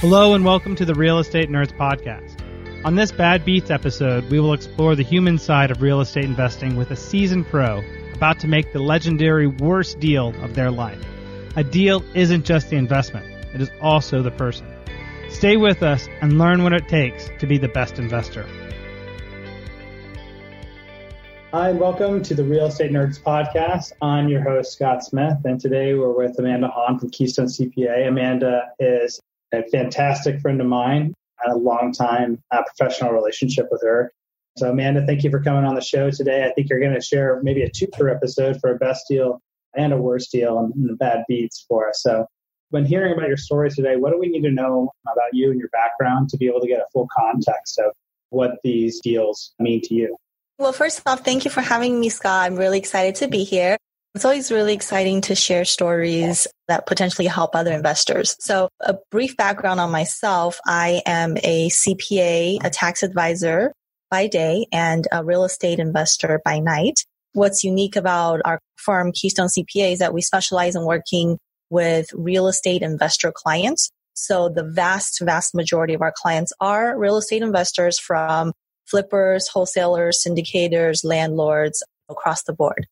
[0.00, 2.40] Hello and welcome to the Real Estate Nerds Podcast.
[2.84, 6.76] On this Bad Beats episode, we will explore the human side of real estate investing
[6.76, 7.82] with a seasoned pro
[8.14, 11.04] about to make the legendary worst deal of their life.
[11.56, 14.72] A deal isn't just the investment, it is also the person.
[15.30, 18.46] Stay with us and learn what it takes to be the best investor.
[21.52, 23.90] Hi, and welcome to the Real Estate Nerds Podcast.
[24.00, 28.06] I'm your host, Scott Smith, and today we're with Amanda Hahn from Keystone CPA.
[28.06, 29.20] Amanda is
[29.52, 31.14] a fantastic friend of mine.
[31.38, 34.12] Had a long time uh, professional relationship with her.
[34.56, 36.44] So, Amanda, thank you for coming on the show today.
[36.44, 39.40] I think you're going to share maybe a two per episode for a best deal
[39.76, 42.02] and a worst deal and, and the bad beats for us.
[42.02, 42.26] So,
[42.70, 45.60] when hearing about your story today, what do we need to know about you and
[45.60, 47.92] your background to be able to get a full context of
[48.30, 50.16] what these deals mean to you?
[50.58, 52.44] Well, first off, thank you for having me, Scott.
[52.44, 53.78] I'm really excited to be here.
[54.14, 58.36] It's always really exciting to share stories that potentially help other investors.
[58.40, 60.58] So a brief background on myself.
[60.66, 63.72] I am a CPA, a tax advisor
[64.10, 67.04] by day and a real estate investor by night.
[67.34, 71.38] What's unique about our firm, Keystone CPA, is that we specialize in working
[71.70, 73.90] with real estate investor clients.
[74.14, 78.52] So the vast, vast majority of our clients are real estate investors from
[78.86, 82.86] flippers, wholesalers, syndicators, landlords across the board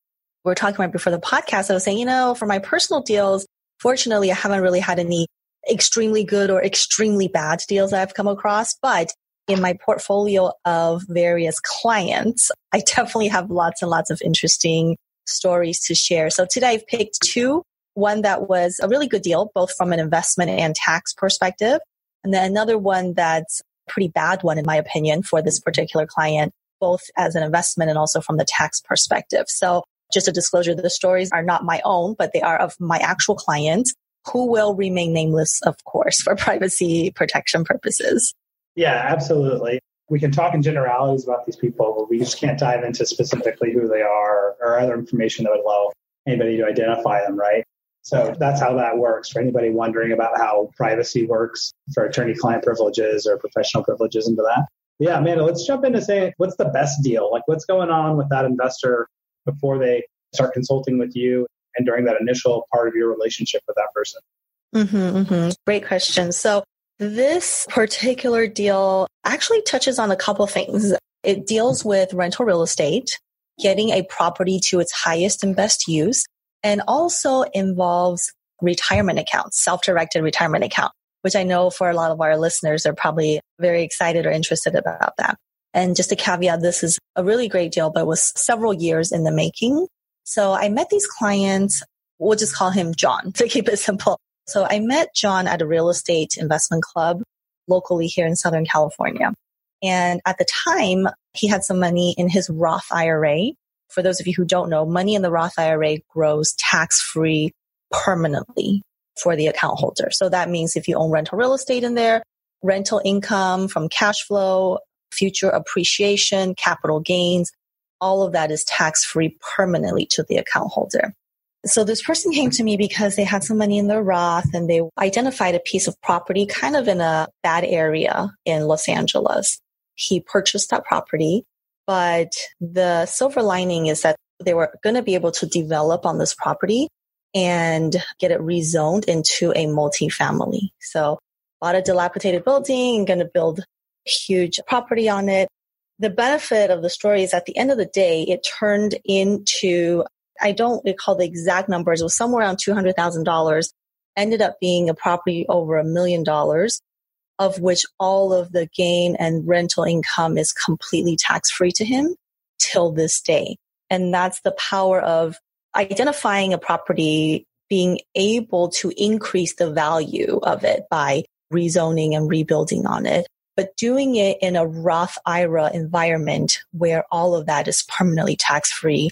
[0.47, 3.02] we were talking about before the podcast, I was saying, you know, for my personal
[3.02, 3.44] deals,
[3.80, 5.27] fortunately, I haven't really had any
[5.69, 9.11] extremely good or extremely bad deals I've come across, but
[9.48, 15.80] in my portfolio of various clients, I definitely have lots and lots of interesting stories
[15.86, 16.30] to share.
[16.30, 17.64] So today I've picked two.
[17.94, 21.81] One that was a really good deal, both from an investment and tax perspective.
[22.22, 26.06] And then another one that's a pretty bad one, in my opinion, for this particular
[26.06, 29.47] client, both as an investment and also from the tax perspective.
[29.48, 32.99] So just a disclosure, the stories are not my own, but they are of my
[32.99, 33.91] actual client
[34.33, 38.34] who will remain nameless, of course, for privacy protection purposes.
[38.75, 39.81] Yeah, absolutely.
[40.09, 43.72] We can talk in generalities about these people, but we just can't dive into specifically
[43.72, 45.91] who they are or other information that would allow
[46.27, 47.65] anybody to identify them, right?
[48.03, 52.62] So that's how that works for anybody wondering about how privacy works for attorney client
[52.62, 54.69] privileges or professional privileges into that.
[55.00, 57.28] Yeah, Amanda, let's jump in into saying what's the best deal?
[57.33, 59.09] Like what's going on with that investor
[59.47, 61.47] before they start consulting with you
[61.77, 64.21] and during that initial part of your relationship with that person?
[64.75, 65.51] Mm-hmm, mm-hmm.
[65.67, 66.33] Great question.
[66.33, 66.65] So,
[66.99, 70.95] this particular deal actually touches on a couple things.
[71.23, 73.19] It deals with rental real estate,
[73.61, 76.25] getting a property to its highest and best use,
[76.63, 78.33] and also involves
[78.63, 80.93] retirement accounts, self directed retirement account,
[81.23, 84.75] which I know for a lot of our listeners are probably very excited or interested
[84.75, 85.37] about that.
[85.76, 89.25] And just a caveat, this is a really great deal, but was several years in
[89.25, 89.87] the making.
[90.25, 91.82] So I met these clients.
[92.19, 94.19] We'll just call him John to keep it simple.
[94.47, 97.22] So I met John at a real estate investment club
[97.69, 99.34] locally here in Southern California.
[99.82, 103.50] And at the time, he had some money in his Roth IRA.
[103.91, 107.53] For those of you who don't know, money in the Roth IRA grows tax free
[107.91, 108.81] permanently
[109.22, 110.09] for the account holder.
[110.10, 112.22] So that means if you own rental real estate in there,
[112.62, 114.78] rental income from cash flow
[115.16, 117.50] future appreciation, capital gains,
[118.00, 121.15] all of that is tax free permanently to the account holder.
[121.65, 124.71] So this person came to me because they had some money in their Roth and
[124.71, 129.59] they identified a piece of property kind of in a bad area in Los Angeles.
[129.94, 131.44] He purchased that property,
[131.87, 136.19] but the silver lining is that they were going to be able to develop on
[136.19, 136.88] this property
[137.34, 140.69] and get it rezoned into a multifamily.
[140.81, 141.19] So
[141.60, 143.65] bought a dilapidated building and going to build
[144.06, 145.49] huge property on it.
[145.99, 150.05] The benefit of the story is at the end of the day, it turned into,
[150.41, 153.72] I don't recall the exact numbers, it was somewhere around $200,000,
[154.16, 156.81] ended up being a property over a million dollars,
[157.39, 162.15] of which all of the gain and rental income is completely tax free to him
[162.59, 163.56] till this day.
[163.89, 165.39] And that's the power of
[165.75, 172.86] identifying a property, being able to increase the value of it by rezoning and rebuilding
[172.86, 177.84] on it but doing it in a Roth IRA environment where all of that is
[177.88, 179.10] permanently tax free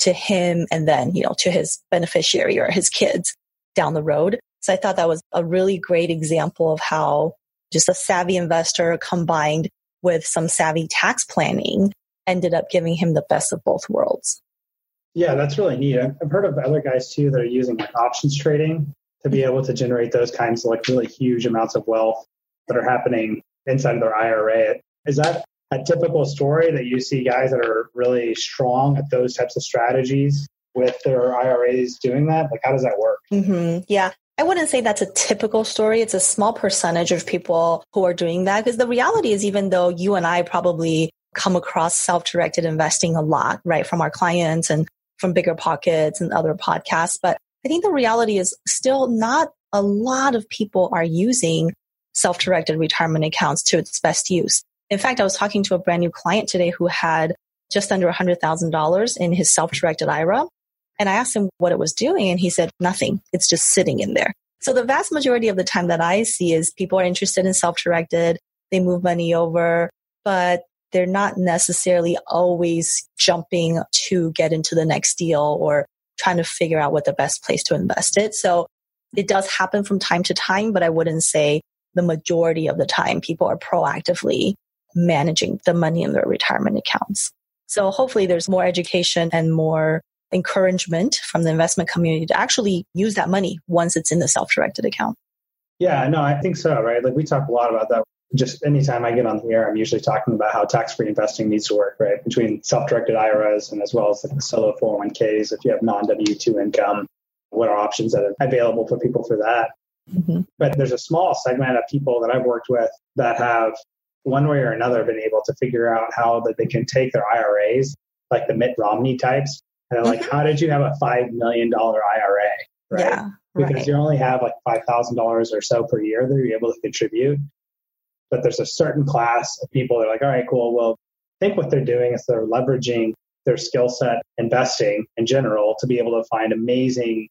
[0.00, 3.36] to him and then, you know, to his beneficiary or his kids
[3.74, 4.40] down the road.
[4.60, 7.34] So I thought that was a really great example of how
[7.72, 9.68] just a savvy investor combined
[10.02, 11.92] with some savvy tax planning
[12.26, 14.40] ended up giving him the best of both worlds.
[15.14, 15.98] Yeah, that's really neat.
[15.98, 19.62] I've heard of other guys too that are using like options trading to be able
[19.64, 22.26] to generate those kinds of like really huge amounts of wealth
[22.68, 24.76] that are happening inside of their IRA.
[25.06, 29.34] Is that a typical story that you see guys that are really strong at those
[29.34, 32.50] types of strategies with their IRAs doing that?
[32.50, 33.18] Like, how does that work?
[33.32, 33.84] Mm-hmm.
[33.88, 34.12] Yeah.
[34.38, 36.00] I wouldn't say that's a typical story.
[36.00, 39.70] It's a small percentage of people who are doing that because the reality is even
[39.70, 44.70] though you and I probably come across self-directed investing a lot, right, from our clients
[44.70, 44.88] and
[45.18, 50.34] from BiggerPockets and other podcasts, but I think the reality is still not a lot
[50.34, 51.72] of people are using
[52.12, 54.62] self-directed retirement accounts to its best use.
[54.90, 57.34] In fact, I was talking to a brand new client today who had
[57.72, 60.46] just under $100,000 in his self-directed IRA.
[60.98, 63.22] And I asked him what it was doing and he said nothing.
[63.32, 64.32] It's just sitting in there.
[64.60, 67.54] So the vast majority of the time that I see is people are interested in
[67.54, 68.38] self-directed.
[68.70, 69.90] They move money over,
[70.24, 75.86] but they're not necessarily always jumping to get into the next deal or
[76.18, 78.34] trying to figure out what the best place to invest it.
[78.34, 78.66] So
[79.16, 81.62] it does happen from time to time, but I wouldn't say
[81.94, 84.54] the majority of the time people are proactively
[84.94, 87.32] managing the money in their retirement accounts.
[87.66, 90.02] So hopefully there's more education and more
[90.32, 94.84] encouragement from the investment community to actually use that money once it's in the self-directed
[94.84, 95.16] account.
[95.78, 97.02] Yeah, no, I think so, right?
[97.02, 98.04] Like we talk a lot about that.
[98.34, 101.66] Just anytime I get on the air, I'm usually talking about how tax-free investing needs
[101.68, 102.22] to work, right?
[102.24, 107.06] Between self-directed IRAs and as well as the solo 401ks, if you have non-W2 income,
[107.50, 109.72] what are options that are available for people for that?
[110.10, 110.40] Mm-hmm.
[110.58, 113.72] But there's a small segment of people that I've worked with that have
[114.24, 117.24] one way or another been able to figure out how that they can take their
[117.34, 117.94] IRAs,
[118.30, 120.36] like the Mitt Romney types, and they're like, mm-hmm.
[120.36, 122.50] how did you have a five million dollar IRA?
[122.90, 123.00] Right.
[123.00, 123.86] Yeah, because right.
[123.86, 126.80] you only have like five thousand dollars or so per year that you're able to
[126.80, 127.38] contribute.
[128.30, 130.74] But there's a certain class of people that are like, all right, cool.
[130.74, 130.98] Well,
[131.40, 133.12] I think what they're doing is they're leveraging
[133.44, 137.28] their skill set investing in general to be able to find amazing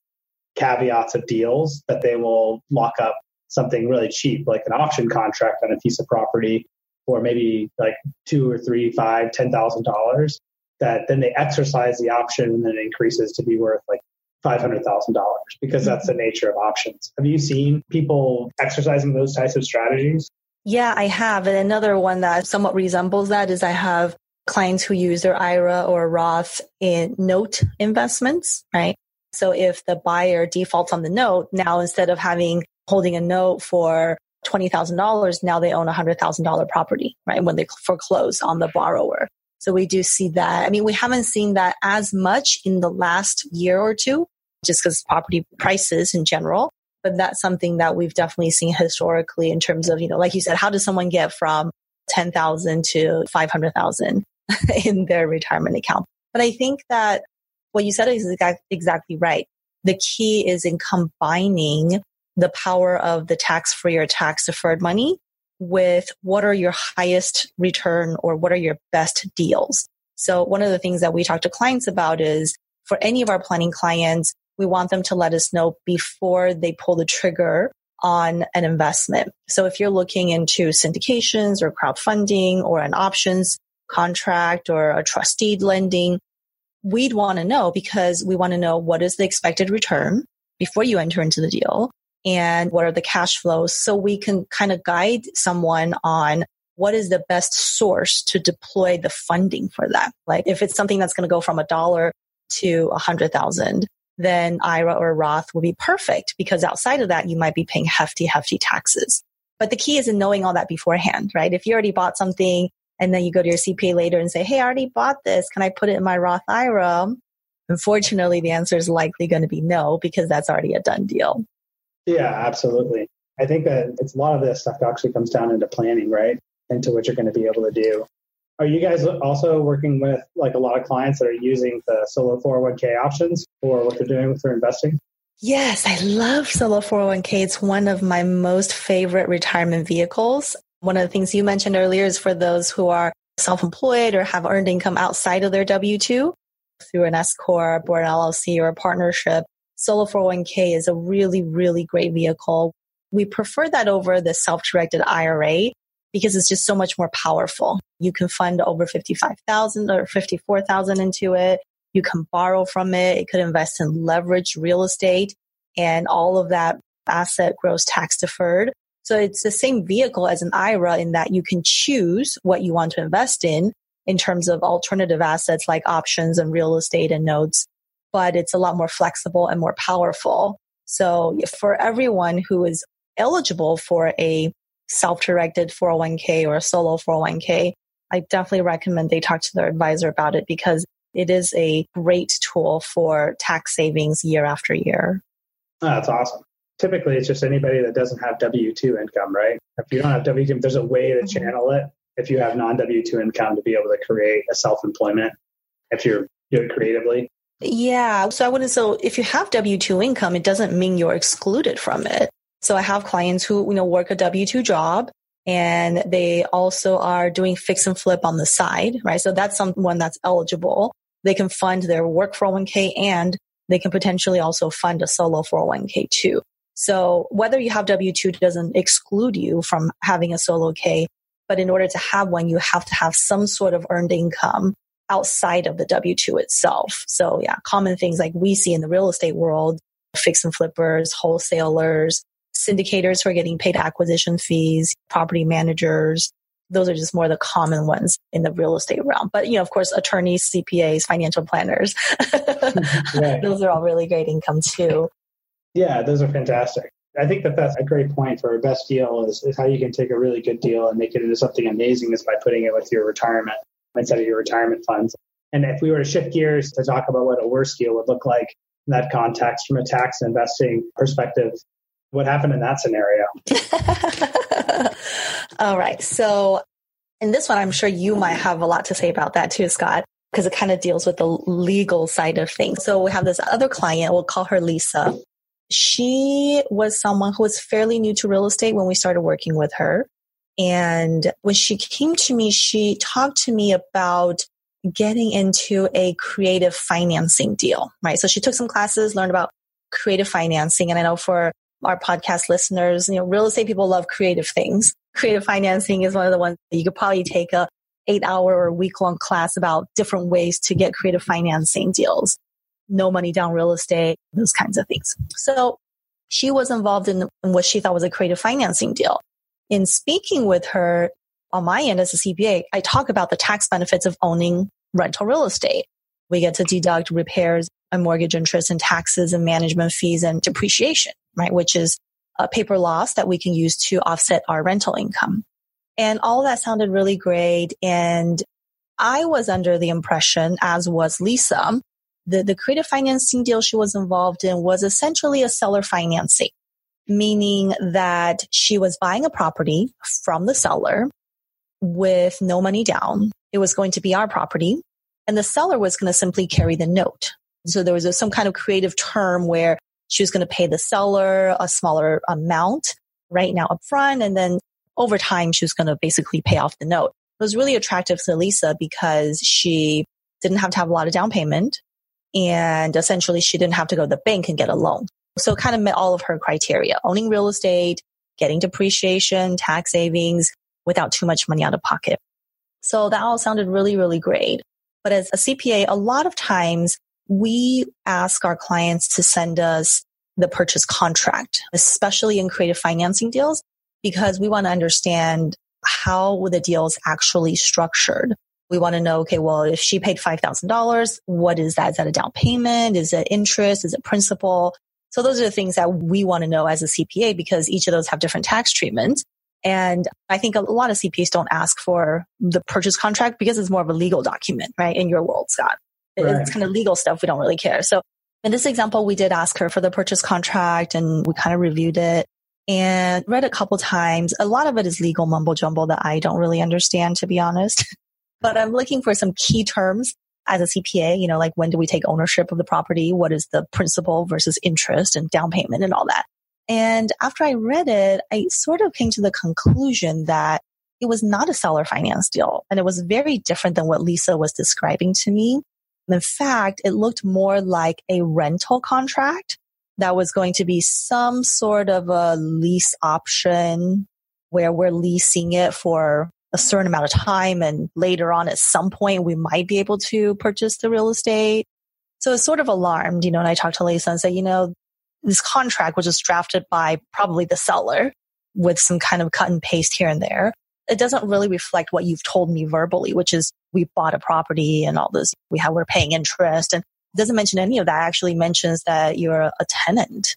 [0.61, 3.17] caveats of deals that they will lock up
[3.47, 6.67] something really cheap, like an option contract on a piece of property,
[7.07, 10.39] or maybe like two or three, five, ten thousand dollars.
[10.79, 13.99] That then they exercise the option and then it increases to be worth like
[14.41, 17.11] five hundred thousand dollars because that's the nature of options.
[17.17, 20.29] Have you seen people exercising those types of strategies?
[20.63, 21.47] Yeah, I have.
[21.47, 24.15] And another one that somewhat resembles that is I have
[24.47, 28.95] clients who use their IRA or Roth in note investments, right?
[29.33, 33.61] So if the buyer defaults on the note, now instead of having holding a note
[33.61, 34.17] for
[34.47, 37.43] $20,000, now they own a $100,000 property, right?
[37.43, 39.27] When they foreclose on the borrower.
[39.59, 40.65] So we do see that.
[40.65, 44.25] I mean, we haven't seen that as much in the last year or two,
[44.65, 46.71] just because property prices in general.
[47.03, 50.41] But that's something that we've definitely seen historically in terms of, you know, like you
[50.41, 51.71] said, how does someone get from
[52.09, 54.23] 10,000 to 500,000
[54.85, 56.05] in their retirement account?
[56.33, 57.23] But I think that
[57.71, 58.35] what you said is
[58.69, 59.47] exactly right.
[59.83, 62.01] The key is in combining
[62.37, 65.17] the power of the tax free or tax deferred money
[65.59, 69.87] with what are your highest return or what are your best deals.
[70.15, 73.29] So one of the things that we talk to clients about is for any of
[73.29, 77.71] our planning clients, we want them to let us know before they pull the trigger
[78.03, 79.31] on an investment.
[79.47, 83.57] So if you're looking into syndications or crowdfunding or an options
[83.87, 86.19] contract or a trust deed lending,
[86.83, 90.25] we'd want to know because we want to know what is the expected return
[90.59, 91.91] before you enter into the deal
[92.25, 96.45] and what are the cash flows so we can kind of guide someone on
[96.75, 100.11] what is the best source to deploy the funding for that.
[100.27, 102.11] Like if it's something that's going to go from a dollar
[102.49, 103.87] to a hundred thousand,
[104.17, 107.85] then IRA or Roth will be perfect because outside of that, you might be paying
[107.85, 109.23] hefty, hefty taxes.
[109.59, 111.53] But the key is in knowing all that beforehand, right?
[111.53, 112.69] If you already bought something
[113.01, 115.49] and then you go to your CPA later and say, Hey, I already bought this.
[115.49, 117.13] Can I put it in my Roth IRA?
[117.67, 121.43] Unfortunately, the answer is likely going to be no because that's already a done deal.
[122.05, 123.07] Yeah, absolutely.
[123.39, 126.37] I think that it's a lot of this stuff actually comes down into planning, right?
[126.69, 128.05] Into what you're going to be able to do.
[128.59, 132.05] Are you guys also working with like a lot of clients that are using the
[132.09, 134.99] solo 401k options for what they're doing with their investing?
[135.39, 137.43] Yes, I love solo 401k.
[137.43, 140.55] It's one of my most favorite retirement vehicles.
[140.81, 144.47] One of the things you mentioned earlier is for those who are self-employed or have
[144.47, 146.33] earned income outside of their W-2
[146.91, 149.43] through an S corp or an LLC or a partnership.
[149.75, 152.73] Solo 401k is a really, really great vehicle.
[153.11, 155.69] We prefer that over the self-directed IRA
[156.13, 157.79] because it's just so much more powerful.
[157.99, 161.59] You can fund over 55,000 or 54,000 into it.
[161.93, 163.19] You can borrow from it.
[163.19, 165.35] It could invest in leveraged real estate
[165.77, 168.73] and all of that asset grows tax deferred.
[169.03, 172.73] So it's the same vehicle as an IRA in that you can choose what you
[172.73, 173.73] want to invest in
[174.05, 177.67] in terms of alternative assets like options and real estate and notes
[178.11, 180.59] but it's a lot more flexible and more powerful.
[180.85, 182.83] So for everyone who is
[183.17, 184.51] eligible for a
[184.89, 187.73] self-directed 401k or a solo 401k,
[188.11, 192.37] I definitely recommend they talk to their advisor about it because it is a great
[192.41, 195.21] tool for tax savings year after year.
[195.81, 196.43] Oh, that's awesome.
[196.81, 199.59] Typically it's just anybody that doesn't have W 2 income, right?
[199.77, 201.27] If you don't have W 2, there's a way to mm-hmm.
[201.27, 201.85] channel it
[202.17, 205.33] if you have non W 2 income to be able to create a self employment
[205.91, 207.29] if you're doing creatively.
[207.61, 208.29] Yeah.
[208.29, 211.79] So I wouldn't, so if you have W 2 income, it doesn't mean you're excluded
[211.79, 212.29] from it.
[212.61, 215.11] So I have clients who, you know, work a W 2 job
[215.45, 219.21] and they also are doing fix and flip on the side, right?
[219.21, 220.93] So that's someone that's eligible.
[221.23, 223.37] They can fund their work 401k and
[223.69, 226.41] they can potentially also fund a solo 401k too.
[226.81, 231.05] So whether you have W-2 doesn't exclude you from having a solo K,
[231.47, 234.73] but in order to have one, you have to have some sort of earned income
[235.07, 237.05] outside of the W-2 itself.
[237.07, 239.79] So yeah, common things like we see in the real estate world,
[240.15, 242.23] fix and flippers, wholesalers,
[242.55, 246.31] syndicators who are getting paid acquisition fees, property managers.
[246.71, 249.29] Those are just more the common ones in the real estate realm.
[249.31, 251.93] But, you know, of course, attorneys, CPAs, financial planners,
[252.33, 253.39] right.
[253.39, 255.09] those are all really great income too.
[255.73, 256.91] Yeah, those are fantastic.
[257.19, 259.77] I think that that's a great point for a best deal is, is how you
[259.77, 262.63] can take a really good deal and make it into something amazing is by putting
[262.63, 263.57] it with your retirement
[263.95, 265.15] instead of your retirement funds.
[265.51, 268.07] And if we were to shift gears to talk about what a worst deal would
[268.07, 268.47] look like
[268.87, 271.51] in that context from a tax investing perspective,
[272.11, 273.25] what happened in that scenario?
[275.59, 276.01] All right.
[276.01, 276.61] So
[277.19, 279.67] in this one, I'm sure you might have a lot to say about that too,
[279.67, 282.85] Scott, because it kind of deals with the legal side of things.
[282.85, 285.19] So we have this other client, we'll call her Lisa.
[285.71, 289.73] She was someone who was fairly new to real estate when we started working with
[289.77, 290.07] her.
[290.57, 294.45] And when she came to me, she talked to me about
[294.91, 298.17] getting into a creative financing deal, right?
[298.19, 299.51] So she took some classes, learned about
[299.91, 300.89] creative financing.
[300.89, 301.51] And I know for
[301.83, 304.93] our podcast listeners, you know, real estate people love creative things.
[305.13, 307.67] Creative financing is one of the ones that you could probably take a
[308.07, 312.37] eight hour or week long class about different ways to get creative financing deals.
[312.91, 315.15] No money down real estate, those kinds of things.
[315.35, 315.77] So
[316.29, 319.19] she was involved in, what she thought was a creative financing deal.
[319.69, 321.09] In speaking with her
[321.51, 325.25] on my end as a CPA, I talk about the tax benefits of owning rental
[325.25, 325.85] real estate.
[326.29, 331.13] We get to deduct repairs and mortgage interest and taxes and management fees and depreciation
[331.35, 331.53] right?
[331.53, 331.97] Which is
[332.39, 335.43] a paper loss that we can use to offset our rental income.
[335.97, 337.73] And all that sounded really great.
[337.81, 338.41] And
[338.97, 341.81] I was under the impression, as was Lisa,
[342.27, 346.49] that the creative financing deal she was involved in was essentially a seller financing,
[347.07, 351.09] meaning that she was buying a property from the seller
[351.81, 353.31] with no money down.
[353.51, 354.81] It was going to be our property
[355.27, 357.33] and the seller was going to simply carry the note.
[357.65, 360.67] So there was a, some kind of creative term where she was going to pay
[360.67, 362.95] the seller a smaller amount
[363.29, 364.23] right now upfront.
[364.23, 364.59] And then
[364.97, 367.13] over time, she was going to basically pay off the note.
[367.39, 370.05] It was really attractive to Lisa because she
[370.41, 371.81] didn't have to have a lot of down payment.
[372.33, 375.07] And essentially, she didn't have to go to the bank and get a loan.
[375.37, 378.01] So it kind of met all of her criteria, owning real estate,
[378.37, 380.51] getting depreciation, tax savings
[380.85, 382.19] without too much money out of pocket.
[382.81, 384.61] So that all sounded really, really great.
[385.03, 386.97] But as a CPA, a lot of times
[387.27, 390.03] we ask our clients to send us
[390.37, 393.63] the purchase contract, especially in creative financing deals,
[394.03, 398.35] because we want to understand how the deal is actually structured.
[398.71, 401.91] We want to know, okay, well, if she paid $5,000, what is that?
[401.91, 402.95] Is that a down payment?
[402.95, 403.85] Is it interest?
[403.85, 404.75] Is it principal?
[405.11, 407.87] So those are the things that we want to know as a CPA because each
[407.87, 409.23] of those have different tax treatment.
[409.63, 413.69] And I think a lot of CPAs don't ask for the purchase contract because it's
[413.69, 414.95] more of a legal document, right?
[414.95, 415.77] In your world, Scott.
[416.17, 416.35] Right.
[416.37, 417.21] It's kind of legal stuff.
[417.21, 417.81] We don't really care.
[417.83, 418.01] So
[418.43, 421.59] in this example, we did ask her for the purchase contract and we kind of
[421.59, 422.25] reviewed it
[422.67, 424.33] and read a couple times.
[424.39, 427.39] A lot of it is legal mumbo jumbo that I don't really understand, to be
[427.39, 427.85] honest.
[428.41, 430.15] but I'm looking for some key terms
[430.47, 433.13] as a CPA, you know, like when do we take ownership of the property?
[433.13, 436.25] What is the principal versus interest and down payment and all that?
[436.67, 440.61] And after I read it, I sort of came to the conclusion that
[440.99, 444.37] it was not a seller finance deal and it was very different than what Lisa
[444.37, 445.61] was describing to me.
[446.07, 449.57] In fact, it looked more like a rental contract
[449.97, 454.07] that was going to be some sort of a lease option
[454.49, 457.61] where we're leasing it for a certain amount of time.
[457.61, 461.65] And later on, at some point, we might be able to purchase the real estate.
[462.19, 464.43] So it's sort of alarmed, you know, and I talked to Lisa and said, you
[464.43, 464.73] know,
[465.23, 468.13] this contract was just drafted by probably the seller
[468.53, 470.53] with some kind of cut and paste here and there
[470.91, 474.83] it doesn't really reflect what you've told me verbally, which is we bought a property
[474.83, 475.33] and all this.
[475.49, 478.03] We have, we're paying interest and it doesn't mention any of that.
[478.03, 480.35] It actually mentions that you're a tenant.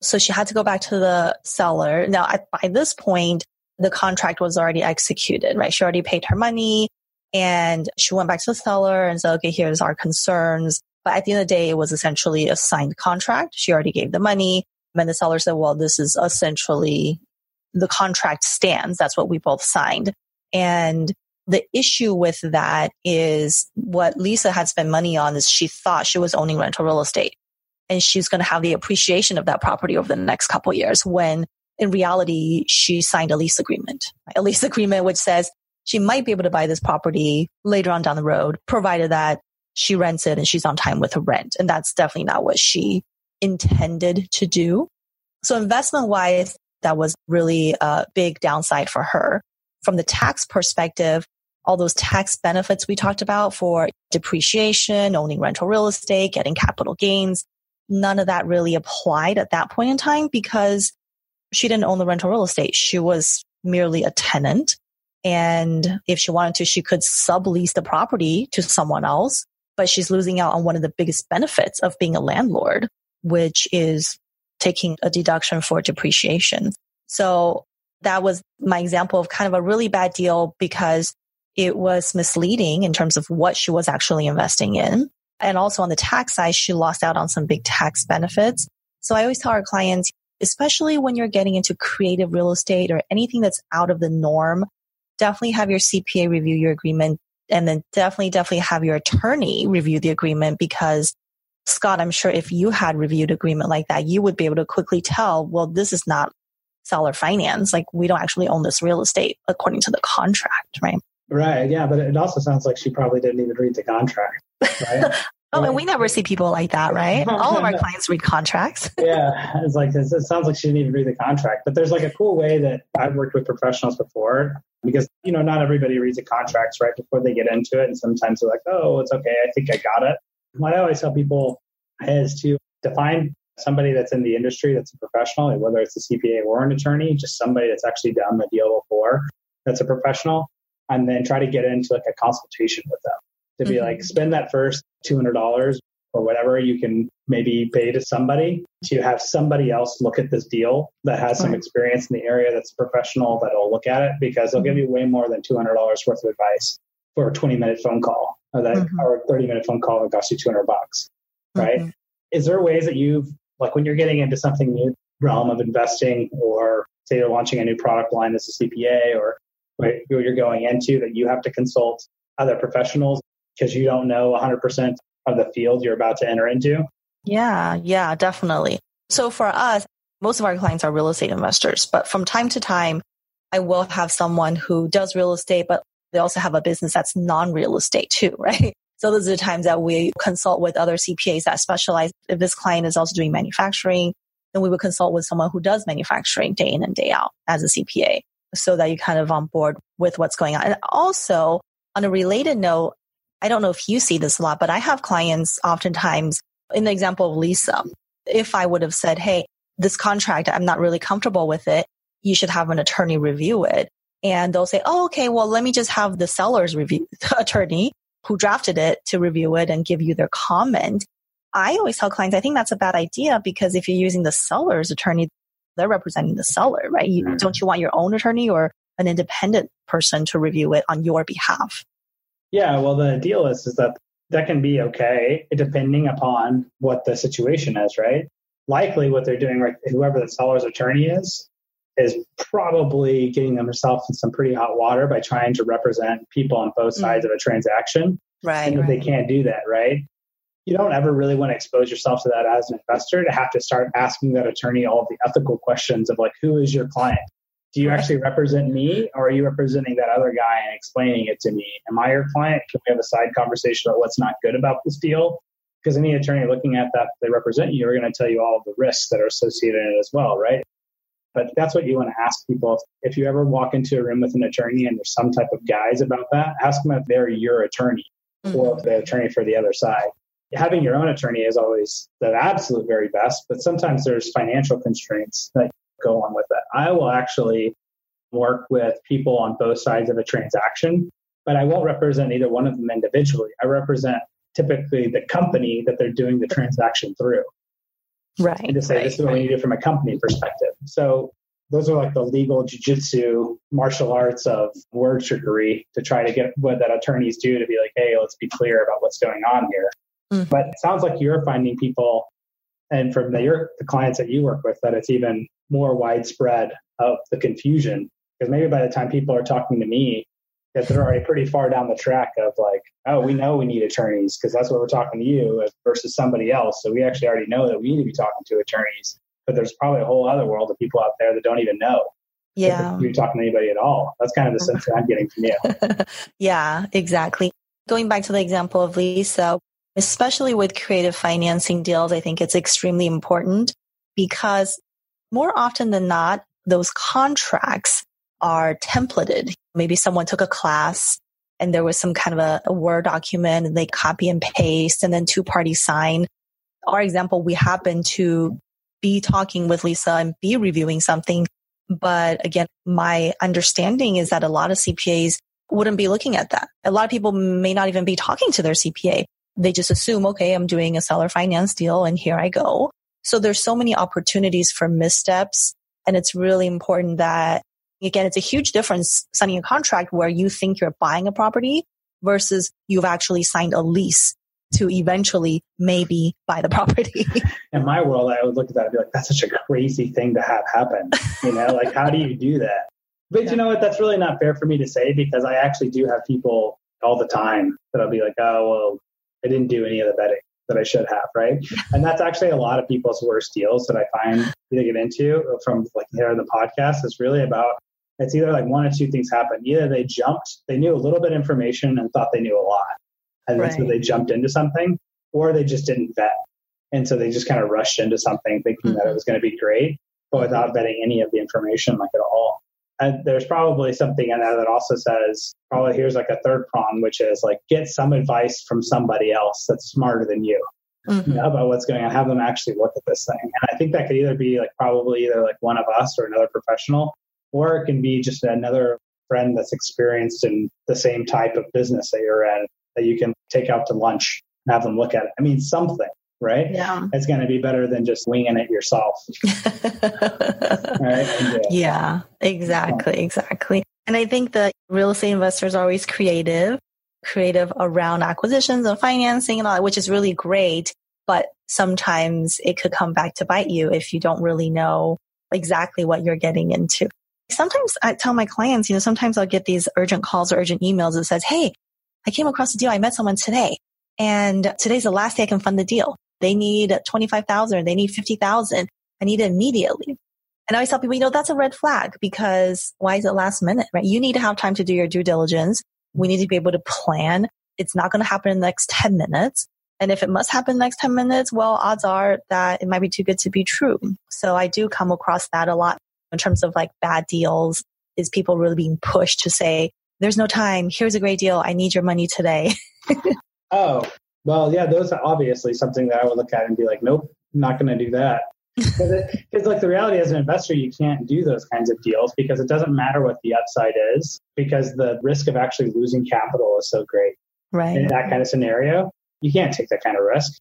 [0.00, 2.06] So she had to go back to the seller.
[2.06, 3.44] Now, at, by this point,
[3.78, 5.72] the contract was already executed, right?
[5.72, 6.88] She already paid her money
[7.32, 10.80] and she went back to the seller and said, okay, here's our concerns.
[11.04, 13.54] But at the end of the day, it was essentially a signed contract.
[13.54, 14.64] She already gave the money.
[14.98, 17.20] And the seller said, well, this is essentially
[17.72, 18.98] the contract stands.
[18.98, 20.12] That's what we both signed.
[20.52, 21.12] And
[21.46, 26.18] the issue with that is what Lisa had spent money on is she thought she
[26.18, 27.34] was owning rental real estate
[27.88, 31.06] and she's going to have the appreciation of that property over the next couple years
[31.06, 31.46] when
[31.78, 35.50] in reality she signed a lease agreement, a lease agreement which says
[35.84, 39.40] she might be able to buy this property later on down the road, provided that
[39.74, 41.56] she rents it and she's on time with her rent.
[41.58, 43.02] And that's definitely not what she
[43.40, 44.88] intended to do.
[45.44, 49.40] So investment wise, that was really a big downside for her.
[49.82, 51.24] From the tax perspective,
[51.64, 56.94] all those tax benefits we talked about for depreciation, owning rental real estate, getting capital
[56.94, 57.44] gains,
[57.88, 60.92] none of that really applied at that point in time because
[61.52, 62.74] she didn't own the rental real estate.
[62.74, 64.76] She was merely a tenant.
[65.24, 69.44] And if she wanted to, she could sublease the property to someone else,
[69.76, 72.88] but she's losing out on one of the biggest benefits of being a landlord,
[73.22, 74.18] which is
[74.60, 76.70] taking a deduction for depreciation.
[77.06, 77.64] So
[78.02, 81.14] that was my example of kind of a really bad deal because
[81.56, 85.10] it was misleading in terms of what she was actually investing in.
[85.40, 88.68] And also on the tax side, she lost out on some big tax benefits.
[89.00, 93.02] So I always tell our clients, especially when you're getting into creative real estate or
[93.10, 94.64] anything that's out of the norm,
[95.18, 97.18] definitely have your CPA review your agreement
[97.50, 101.14] and then definitely, definitely have your attorney review the agreement because
[101.66, 104.64] Scott, I'm sure if you had reviewed agreement like that, you would be able to
[104.64, 106.32] quickly tell, well, this is not
[106.84, 107.72] seller finance.
[107.72, 110.98] Like we don't actually own this real estate according to the contract, right?
[111.30, 111.70] Right.
[111.70, 111.86] Yeah.
[111.86, 114.42] But it also sounds like she probably didn't even read the contract.
[114.62, 115.12] Right.
[115.52, 117.26] oh, and we never see people like that, right?
[117.28, 118.90] All of our clients read contracts.
[118.98, 119.52] yeah.
[119.56, 121.62] It's like, it sounds like she didn't even read the contract.
[121.64, 125.42] But there's like a cool way that I've worked with professionals before because, you know,
[125.42, 127.84] not everybody reads the contracts right before they get into it.
[127.84, 129.34] And sometimes they're like, oh, it's okay.
[129.46, 130.16] I think I got it.
[130.54, 131.60] What I always tell people
[132.02, 136.44] is to define somebody that's in the industry that's a professional, whether it's a CPA
[136.44, 139.22] or an attorney, just somebody that's actually done the deal before
[139.66, 140.48] that's a professional,
[140.88, 143.14] and then try to get into like a consultation with them
[143.58, 143.84] to be mm-hmm.
[143.84, 145.78] like, spend that first $200
[146.12, 150.46] or whatever you can maybe pay to somebody to have somebody else look at this
[150.46, 154.50] deal that has some experience in the area that's professional that'll look at it because
[154.50, 154.86] they'll give mm-hmm.
[154.86, 155.66] you way more than $200
[156.06, 156.78] worth of advice
[157.14, 159.00] for a 20 minute phone call or that mm-hmm.
[159.00, 161.08] or 30 minute phone call that costs you 200 bucks
[161.54, 161.88] right mm-hmm.
[162.32, 166.30] is there ways that you've like when you're getting into something new realm of investing
[166.32, 169.36] or say you're launching a new product line as a cpa or
[169.76, 172.06] what you're going into that you have to consult
[172.38, 173.20] other professionals
[173.58, 174.94] because you don't know 100%
[175.26, 176.84] of the field you're about to enter into
[177.24, 178.78] yeah yeah definitely
[179.10, 179.84] so for us
[180.20, 183.02] most of our clients are real estate investors but from time to time
[183.52, 187.14] i will have someone who does real estate but they also have a business that's
[187.14, 191.44] non-real estate too right so those are the times that we consult with other CPAs
[191.44, 192.10] that specialize.
[192.28, 194.12] If this client is also doing manufacturing,
[194.52, 197.62] then we would consult with someone who does manufacturing day in and day out as
[197.62, 198.20] a CPA
[198.54, 200.62] so that you kind of on board with what's going on.
[200.62, 201.60] And also
[201.94, 202.94] on a related note,
[203.40, 206.40] I don't know if you see this a lot, but I have clients oftentimes
[206.74, 207.84] in the example of Lisa,
[208.26, 209.46] if I would have said, Hey,
[209.78, 211.86] this contract, I'm not really comfortable with it.
[212.22, 213.88] You should have an attorney review it.
[214.22, 215.28] And they'll say, Oh, okay.
[215.28, 217.06] Well, let me just have the seller's review
[217.38, 217.92] attorney
[218.26, 221.06] who drafted it to review it and give you their comment.
[221.54, 224.32] I always tell clients, I think that's a bad idea because if you're using the
[224.32, 225.28] seller's attorney,
[225.76, 227.08] they're representing the seller, right?
[227.08, 227.36] You, mm-hmm.
[227.36, 231.24] Don't you want your own attorney or an independent person to review it on your
[231.24, 231.84] behalf?
[232.50, 233.96] Yeah, well, the deal is, is that
[234.30, 238.26] that can be okay depending upon what the situation is, right?
[238.66, 241.48] Likely what they're doing, right, whoever the seller's attorney is,
[241.96, 246.72] is probably getting themselves in some pretty hot water by trying to represent people on
[246.76, 247.00] both mm.
[247.00, 247.30] sides mm.
[247.30, 248.20] of a transaction.
[248.44, 248.68] Right.
[248.68, 248.86] And right.
[248.86, 250.02] they can't do that, right?
[250.64, 253.50] You don't ever really want to expose yourself to that as an investor to have
[253.50, 257.18] to start asking that attorney all the ethical questions of like, who is your client?
[257.74, 261.38] Do you actually represent me or are you representing that other guy and explaining it
[261.40, 261.66] to me?
[261.90, 262.62] Am I your client?
[262.70, 265.38] Can we have a side conversation about what's not good about this deal?
[265.82, 268.56] Because any attorney looking at that, they represent you, are going to tell you all
[268.56, 270.64] of the risks that are associated in it as well, right?
[271.34, 272.80] But that's what you want to ask people.
[273.02, 275.64] If you ever walk into a room with an attorney and there's some type of
[275.66, 278.04] guise about that, ask them if they're your attorney
[278.44, 278.56] mm-hmm.
[278.56, 280.08] or if they're attorney for the other side.
[280.54, 285.50] Having your own attorney is always the absolute very best, but sometimes there's financial constraints
[285.54, 285.70] that
[286.02, 286.62] go on with that.
[286.74, 287.74] I will actually
[288.32, 291.10] work with people on both sides of a transaction,
[291.46, 293.50] but I won't represent either one of them individually.
[293.62, 294.18] I represent
[294.54, 297.44] typically the company that they're doing the transaction through.
[298.38, 298.60] Right.
[298.60, 299.34] And to say right, this is what right.
[299.34, 300.74] we need it from a company perspective.
[300.84, 301.32] So
[301.70, 306.52] those are like the legal jujitsu martial arts of word trickery to try to get
[306.56, 309.68] what that attorneys do to be like, hey, let's be clear about what's going on
[309.72, 309.90] here.
[310.32, 310.48] Mm-hmm.
[310.48, 312.26] But it sounds like you're finding people
[312.90, 316.72] and from the, your, the clients that you work with, that it's even more widespread
[316.98, 318.10] of the confusion.
[318.38, 320.26] Because maybe by the time people are talking to me,
[320.74, 323.82] that they're already pretty far down the track of like, oh, we know we need
[323.82, 326.80] attorneys because that's what we're talking to you versus somebody else.
[326.82, 329.18] So we actually already know that we need to be talking to attorneys.
[329.46, 332.04] But there's probably a whole other world of people out there that don't even know.
[332.54, 332.98] Yeah.
[332.98, 334.14] You're talking to anybody at all.
[334.20, 335.56] That's kind of the sense that I'm getting from you.
[336.38, 337.50] yeah, exactly.
[337.88, 339.58] Going back to the example of Lisa,
[339.98, 343.74] especially with creative financing deals, I think it's extremely important
[344.14, 344.80] because
[345.32, 348.04] more often than not, those contracts
[348.40, 349.52] are templated.
[349.74, 351.18] Maybe someone took a class
[351.58, 355.02] and there was some kind of a, a Word document and they copy and paste
[355.02, 356.28] and then two parties sign.
[356.86, 358.56] Our example, we happen to
[359.02, 361.48] be talking with Lisa and be reviewing something.
[361.88, 365.38] But again, my understanding is that a lot of CPAs
[365.72, 366.68] wouldn't be looking at that.
[366.84, 369.24] A lot of people may not even be talking to their CPA.
[369.58, 372.90] They just assume, okay, I'm doing a seller finance deal and here I go.
[373.22, 375.74] So there's so many opportunities for missteps.
[376.06, 377.62] And it's really important that
[378.02, 381.84] again, it's a huge difference signing a contract where you think you're buying a property
[382.22, 384.34] versus you've actually signed a lease
[384.74, 387.26] to eventually maybe buy the property.
[387.72, 390.08] In my world, I would look at that and be like, that's such a crazy
[390.10, 391.10] thing to have happen.
[391.42, 392.88] You know, like how do you do that?
[393.30, 393.50] But yeah.
[393.50, 393.80] you know what?
[393.80, 397.16] That's really not fair for me to say because I actually do have people all
[397.16, 398.98] the time that I'll be like, oh, well,
[399.44, 401.58] I didn't do any of the betting that I should have, right?
[401.92, 405.42] and that's actually a lot of people's worst deals that I find they get into
[405.64, 407.74] from like here in the podcast is really about
[408.18, 409.60] it's either like one or two things happen.
[409.64, 412.66] Either they jumped, they knew a little bit of information and thought they knew a
[412.66, 412.86] lot.
[413.46, 413.72] And right.
[413.72, 414.98] so they jumped into something,
[415.32, 416.32] or they just didn't vet.
[416.92, 418.94] And so they just kind of rushed into something thinking mm-hmm.
[418.94, 419.14] that it mm-hmm.
[419.14, 419.98] was going to be great,
[420.32, 422.60] but without vetting any of the information like at all.
[423.00, 427.00] And there's probably something in there that also says, probably here's like a third prong,
[427.00, 430.64] which is like get some advice from somebody else that's smarter than you.
[431.08, 431.30] Mm-hmm.
[431.30, 433.38] You know, about what's going on, have them actually look at this thing.
[433.42, 436.26] And I think that could either be like probably either like one of us or
[436.26, 437.14] another professional
[437.52, 442.10] or it can be just another friend that's experienced in the same type of business
[442.10, 445.24] that you're in that you can take out to lunch and have them look at
[445.24, 445.30] it.
[445.38, 446.08] I mean, something,
[446.40, 446.70] right?
[446.70, 447.08] Yeah.
[447.12, 449.14] It's going to be better than just winging it yourself.
[451.00, 451.64] right?
[451.70, 453.82] Yeah, exactly, exactly.
[454.06, 456.78] And I think that real estate investors are always creative,
[457.24, 460.92] creative around acquisitions and financing and all that, which is really great.
[461.26, 465.18] But sometimes it could come back to bite you if you don't really know
[465.52, 467.08] exactly what you're getting into.
[467.50, 470.82] Sometimes I tell my clients, you know, sometimes I'll get these urgent calls or urgent
[470.82, 471.72] emails that says, Hey,
[472.26, 472.90] I came across a deal.
[472.90, 473.76] I met someone today
[474.18, 476.16] and today's the last day I can fund the deal.
[476.40, 477.84] They need 25,000.
[477.84, 478.88] They need 50,000.
[479.20, 480.16] I need it immediately.
[480.68, 483.32] And I always tell people, you know, that's a red flag because why is it
[483.32, 484.04] last minute, right?
[484.04, 485.82] You need to have time to do your due diligence.
[486.14, 487.48] We need to be able to plan.
[487.78, 489.66] It's not going to happen in the next 10 minutes.
[490.00, 493.00] And if it must happen the next 10 minutes, well, odds are that it might
[493.00, 493.98] be too good to be true.
[494.30, 495.98] So I do come across that a lot
[496.32, 497.82] in terms of like bad deals
[498.16, 500.90] is people really being pushed to say, there's no time.
[500.90, 501.62] Here's a great deal.
[501.64, 502.72] I need your money today.
[503.70, 504.04] oh,
[504.48, 507.30] well, yeah, those are obviously something that I would look at and be like, nope,
[507.52, 508.42] I'm not going to do that.
[509.50, 512.60] Because, like, the reality as an investor, you can't do those kinds of deals because
[512.60, 516.88] it doesn't matter what the upside is because the risk of actually losing capital is
[516.88, 517.34] so great.
[517.72, 517.96] Right.
[517.96, 519.10] In that kind of scenario,
[519.42, 520.52] you can't take that kind of risk.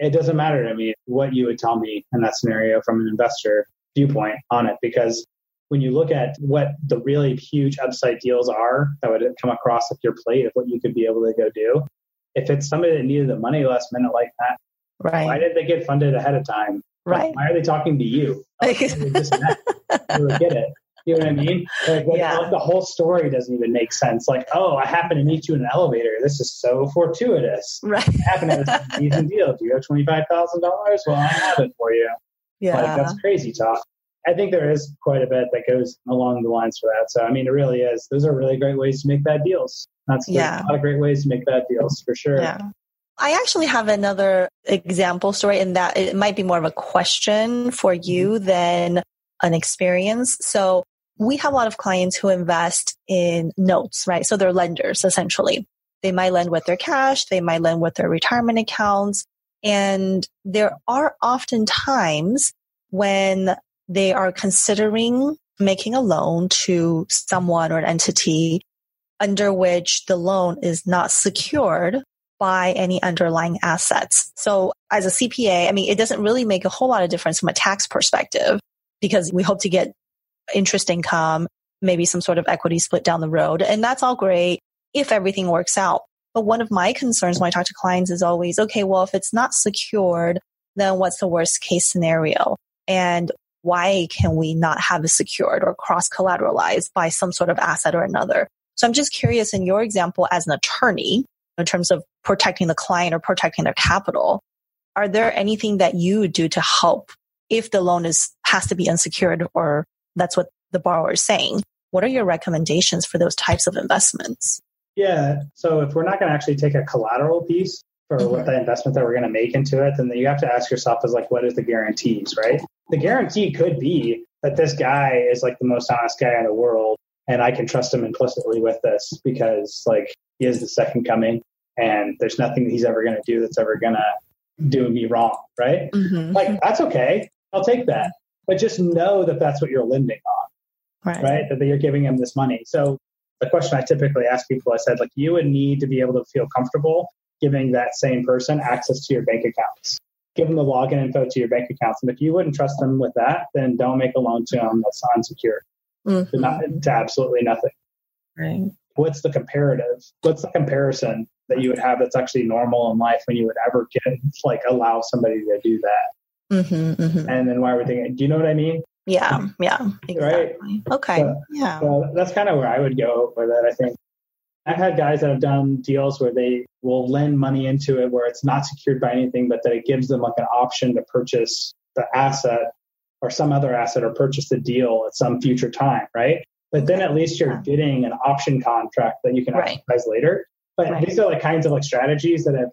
[0.00, 3.06] It doesn't matter to me what you would tell me in that scenario from an
[3.08, 5.24] investor viewpoint on it because
[5.68, 9.90] when you look at what the really huge upside deals are that would come across
[9.92, 11.84] at your plate of what you could be able to go do,
[12.34, 14.58] if it's somebody that needed the money last minute like that,
[15.00, 15.24] right.
[15.24, 16.82] why did they get funded ahead of time?
[17.04, 17.34] Right.
[17.34, 18.44] Why are they talking to you?
[18.60, 19.56] Like, they just met.
[20.40, 20.72] get it.
[21.06, 21.66] You know what I mean?
[21.86, 22.50] Like, what, yeah.
[22.50, 24.26] the whole story doesn't even make sense.
[24.26, 26.10] Like, oh, I happened to meet you in an elevator.
[26.20, 27.80] This is so fortuitous.
[27.82, 28.06] Right.
[28.06, 29.56] It happened to this amazing deal.
[29.56, 31.02] Do you have twenty five thousand dollars?
[31.06, 32.10] Well, I have it for you.
[32.60, 32.82] Yeah.
[32.82, 33.80] Like, that's crazy talk.
[34.28, 37.10] I think there is quite a bit that goes along the lines for that.
[37.10, 38.06] So, I mean, it really is.
[38.10, 39.88] Those are really great ways to make bad deals.
[40.06, 40.62] That's yeah.
[40.62, 42.38] a lot of great ways to make bad deals for sure.
[42.38, 42.58] Yeah.
[43.16, 47.70] I actually have another example story in that it might be more of a question
[47.70, 48.44] for you mm-hmm.
[48.44, 49.02] than
[49.42, 50.36] an experience.
[50.42, 50.84] So
[51.18, 54.26] we have a lot of clients who invest in notes, right?
[54.26, 55.66] So they're lenders essentially.
[56.02, 57.24] They might lend with their cash.
[57.24, 59.24] They might lend with their retirement accounts.
[59.64, 62.52] And there are often times
[62.90, 63.56] when
[63.88, 68.62] they are considering making a loan to someone or an entity
[69.20, 72.02] under which the loan is not secured
[72.38, 74.32] by any underlying assets.
[74.36, 77.40] So as a CPA, I mean, it doesn't really make a whole lot of difference
[77.40, 78.60] from a tax perspective
[79.00, 79.92] because we hope to get
[80.54, 81.48] interest income,
[81.82, 83.62] maybe some sort of equity split down the road.
[83.62, 84.60] And that's all great
[84.94, 86.02] if everything works out.
[86.32, 89.14] But one of my concerns when I talk to clients is always, okay, well, if
[89.14, 90.38] it's not secured,
[90.76, 92.56] then what's the worst case scenario?
[92.86, 93.32] And
[93.68, 97.94] why can we not have it secured or cross collateralized by some sort of asset
[97.94, 98.48] or another?
[98.76, 101.26] So I'm just curious in your example as an attorney,
[101.58, 104.40] in terms of protecting the client or protecting their capital,
[104.96, 107.10] are there anything that you do to help
[107.50, 109.84] if the loan is has to be unsecured or
[110.16, 111.62] that's what the borrower is saying?
[111.90, 114.60] What are your recommendations for those types of investments?
[114.96, 115.42] Yeah.
[115.54, 118.30] So if we're not going to actually take a collateral piece for mm-hmm.
[118.30, 120.70] what the investment that we're going to make into it, then you have to ask
[120.70, 122.60] yourself is like, what is the guarantees, right?
[122.90, 126.54] The guarantee could be that this guy is like the most honest guy in the
[126.54, 126.98] world
[127.28, 131.42] and I can trust him implicitly with this because like he is the second coming
[131.76, 135.36] and there's nothing he's ever going to do that's ever going to do me wrong,
[135.58, 135.90] right?
[135.92, 136.32] Mm-hmm.
[136.32, 137.28] Like that's okay.
[137.52, 138.12] I'll take that.
[138.46, 141.22] But just know that that's what you're lending on, right?
[141.22, 141.44] right?
[141.50, 142.62] That you're giving him this money.
[142.66, 142.98] So
[143.40, 146.14] the question I typically ask people, I said, like, you would need to be able
[146.14, 147.08] to feel comfortable
[147.40, 149.98] giving that same person access to your bank accounts.
[150.38, 152.00] Give them the login info to your bank accounts.
[152.00, 154.82] And if you wouldn't trust them with that, then don't make a loan to them
[154.84, 155.64] that's unsecured
[156.06, 156.30] mm-hmm.
[156.30, 157.72] to, not, to absolutely nothing.
[158.38, 158.70] Right.
[158.94, 160.00] What's the comparative?
[160.20, 163.56] What's the comparison that you would have that's actually normal in life when you would
[163.66, 166.62] ever get like allow somebody to do that?
[166.62, 167.28] Mm-hmm, mm-hmm.
[167.28, 168.14] And then why are we thinking?
[168.14, 168.82] Do you know what I mean?
[169.06, 170.54] Yeah, yeah, exactly.
[170.62, 170.82] Right?
[170.92, 171.80] Okay, so, yeah.
[171.80, 173.64] So that's kind of where I would go with it.
[173.66, 173.96] I think
[174.68, 178.26] I've had guys that have done deals where they will lend money into it where
[178.26, 181.72] it's not secured by anything, but that it gives them like an option to purchase
[181.96, 182.72] the asset
[183.22, 186.44] or some other asset or purchase the deal at some future time, right?
[186.70, 189.80] But then at least you're getting an option contract that you can right.
[189.88, 190.46] exercise later.
[190.76, 191.06] But right.
[191.06, 192.68] these are like kinds of like strategies that if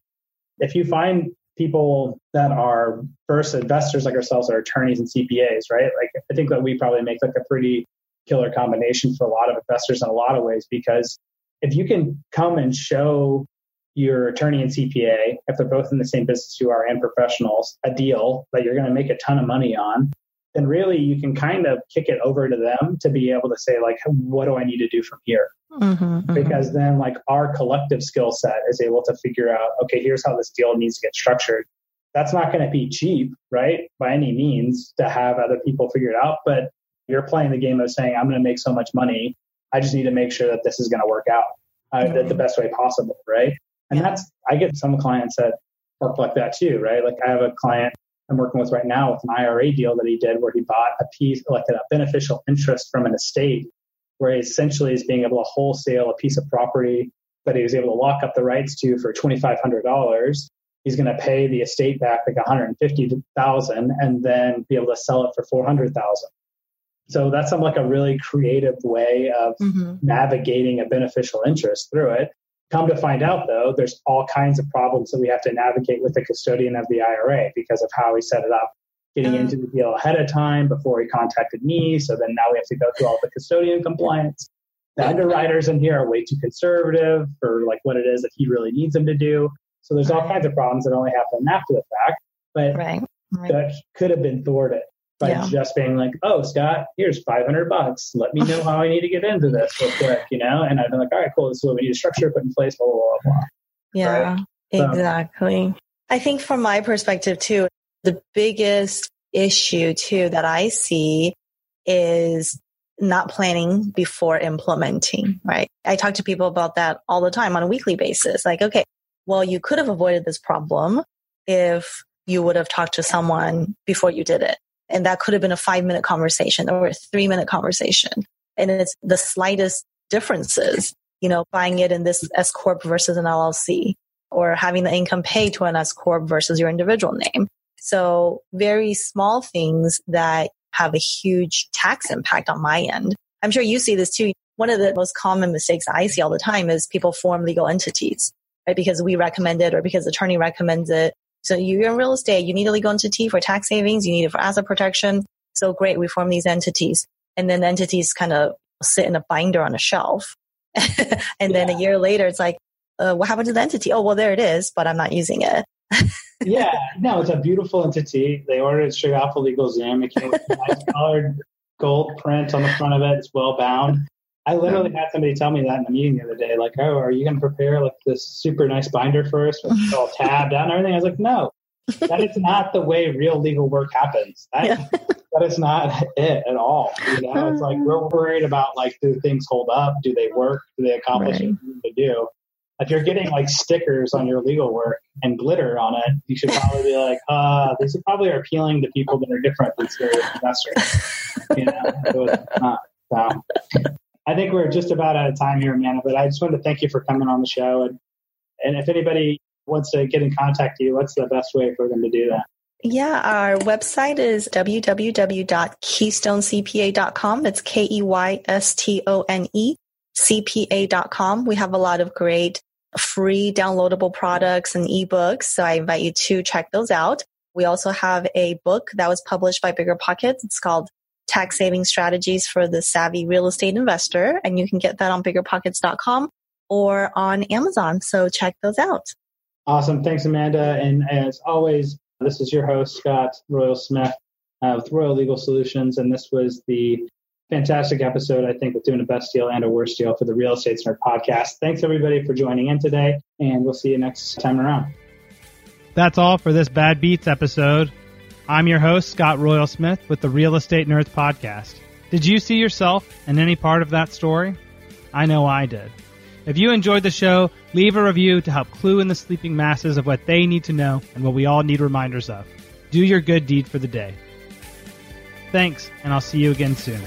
[0.59, 5.91] if you find people that are first investors like ourselves are attorneys and CPAs, right?
[5.97, 7.85] Like I think that we probably make like a pretty
[8.27, 11.17] killer combination for a lot of investors in a lot of ways because
[11.61, 13.45] if you can come and show
[13.95, 17.77] your attorney and CPA, if they're both in the same business you are and professionals,
[17.85, 20.11] a deal that you're going to make a ton of money on,
[20.53, 23.57] then really you can kind of kick it over to them to be able to
[23.57, 25.49] say, like, what do I need to do from here?
[25.71, 26.33] Mm-hmm, mm-hmm.
[26.33, 30.35] because then, like, our collective skill set is able to figure out, okay, here's how
[30.35, 31.65] this deal needs to get structured.
[32.13, 33.81] That's not going to be cheap, right?
[33.99, 36.37] By any means to have other people figure it out.
[36.45, 36.71] But
[37.07, 39.35] you're playing the game of saying, I'm going to make so much money
[39.75, 41.43] I just need to make sure that this is going to work out
[41.91, 42.29] uh, mm-hmm.
[42.29, 43.51] the, best way possible, right?
[43.91, 45.55] And that's I get some clients that
[45.99, 47.03] work like that too, right?
[47.03, 47.93] Like I have a client
[48.29, 50.93] I'm working with right now with an IRA deal that he did where he bought
[51.01, 53.67] a piece, like a beneficial interest from an estate,
[54.17, 57.11] where he essentially is being able to wholesale a piece of property
[57.45, 60.49] that he was able to lock up the rights to for $2,500.
[60.85, 65.25] He's going to pay the estate back like 150,000 and then be able to sell
[65.25, 66.29] it for 400,000.
[67.07, 69.95] So that's some like a really creative way of mm-hmm.
[70.01, 72.29] navigating a beneficial interest through it.
[72.71, 76.01] Come to find out though, there's all kinds of problems that we have to navigate
[76.01, 78.73] with the custodian of the IRA because of how we set it up,
[79.15, 79.41] getting mm-hmm.
[79.41, 81.99] into the deal ahead of time before he contacted me.
[81.99, 84.49] So then now we have to go through all the custodian compliance.
[84.97, 88.47] The underwriters in here are way too conservative for like what it is that he
[88.47, 89.51] really needs them to do.
[89.81, 92.21] So there's all kinds of problems that only happen after the fact,
[92.55, 93.03] but right.
[93.31, 93.51] Right.
[93.51, 94.81] that could have been thwarted
[95.19, 95.47] by yeah.
[95.49, 98.11] just being like, "Oh, Scott, here's 500 bucks.
[98.15, 100.63] Let me know how I need to get into this real quick," you know.
[100.63, 101.49] And I've been like, "All right, cool.
[101.49, 103.43] This is what we need to structure, put in place, blah blah blah." blah.
[103.93, 104.39] Yeah, right?
[104.71, 105.73] exactly.
[106.09, 107.67] I think from my perspective too,
[108.03, 111.33] the biggest issue too that I see
[111.85, 112.59] is
[112.99, 115.39] not planning before implementing.
[115.43, 115.69] Right?
[115.85, 118.45] I talk to people about that all the time on a weekly basis.
[118.45, 118.83] Like, okay,
[119.25, 121.03] well, you could have avoided this problem
[121.47, 124.57] if you would have talked to someone before you did it
[124.89, 128.11] and that could have been a five minute conversation or a three minute conversation.
[128.57, 133.25] And it's the slightest differences, you know, buying it in this S Corp versus an
[133.25, 133.93] LLC
[134.31, 137.47] or having the income paid to an S Corp versus your individual name.
[137.79, 143.15] So very small things that have a huge tax impact on my end.
[143.41, 144.31] I'm sure you see this too.
[144.57, 147.67] One of the most common mistakes I see all the time is people form legal
[147.67, 148.31] entities,
[148.65, 148.75] right?
[148.75, 151.13] Because we recommend it or because attorney recommends it
[151.45, 154.25] so you're in real estate, you need a legal entity for tax savings, you need
[154.25, 155.23] it for asset protection.
[155.53, 157.05] So great, we form these entities.
[157.37, 160.35] And then entities kind of sit in a binder on a shelf.
[160.75, 160.87] and
[161.39, 161.47] yeah.
[161.49, 162.57] then a year later, it's like,
[162.97, 163.93] uh, what happened to the entity?
[163.93, 165.65] Oh, well, there it is, but I'm not using it.
[166.43, 168.43] yeah, no, it's a beautiful entity.
[168.47, 170.03] They ordered it straight off of LegalZoom.
[170.03, 171.37] It came with a nice colored
[171.79, 173.19] gold print on the front of it.
[173.19, 174.07] It's well bound.
[174.45, 176.97] I literally had somebody tell me that in the meeting the other day, like, "Oh,
[176.97, 180.53] are you going to prepare like this super nice binder for us, with all tabbed
[180.53, 181.51] out and everything?" I was like, "No,
[181.99, 184.47] that is not the way real legal work happens.
[184.53, 184.87] That, yeah.
[185.33, 186.93] that is not it at all.
[187.15, 189.95] You know, it's like we're worried about like, do things hold up?
[190.03, 190.61] Do they work?
[190.77, 191.49] Do they accomplish right.
[191.49, 192.27] what they do?
[192.79, 196.49] if you're getting like stickers on your legal work and glitter on it, you should
[196.49, 200.25] probably be like, uh, these probably are appealing to people that are different than serious
[200.35, 201.37] investors.
[201.57, 202.79] You know, not,
[203.13, 203.43] so.
[204.27, 206.63] I think we're just about out of time here, Amanda, but I just wanted to
[206.63, 207.83] thank you for coming on the show.
[207.83, 207.99] And,
[208.63, 211.87] and if anybody wants to get in contact with you, what's the best way for
[211.87, 212.45] them to do that?
[212.83, 217.43] Yeah, our website is www.keystonecpa.com.
[217.43, 219.75] That's K E Y S T O N E
[220.17, 221.45] CPA.com.
[221.45, 222.61] We have a lot of great
[222.97, 225.43] free downloadable products and ebooks.
[225.43, 227.23] So I invite you to check those out.
[227.53, 230.43] We also have a book that was published by BiggerPockets.
[230.43, 230.89] It's called
[231.27, 234.39] Tax Saving Strategies for the Savvy Real Estate Investor.
[234.43, 236.29] And you can get that on biggerpockets.com
[236.69, 238.01] or on Amazon.
[238.01, 239.05] So check those out.
[239.67, 240.03] Awesome.
[240.03, 240.79] Thanks, Amanda.
[240.81, 244.13] And as always, this is your host, Scott Royal Smith
[244.61, 245.97] uh, with Royal Legal Solutions.
[245.97, 247.07] And this was the
[247.49, 250.33] fantastic episode, I think, with doing a best deal and a worst deal for the
[250.33, 251.57] Real Estate Nerd podcast.
[251.61, 253.19] Thanks, everybody, for joining in today.
[253.39, 254.93] And we'll see you next time around.
[255.93, 257.91] That's all for this Bad Beats episode.
[258.47, 261.73] I'm your host, Scott Royal Smith, with the Real Estate Nerds podcast.
[262.11, 264.55] Did you see yourself in any part of that story?
[265.11, 265.91] I know I did.
[266.45, 269.97] If you enjoyed the show, leave a review to help clue in the sleeping masses
[269.97, 272.45] of what they need to know and what we all need reminders of.
[272.91, 274.13] Do your good deed for the day.
[275.51, 277.01] Thanks, and I'll see you again soon.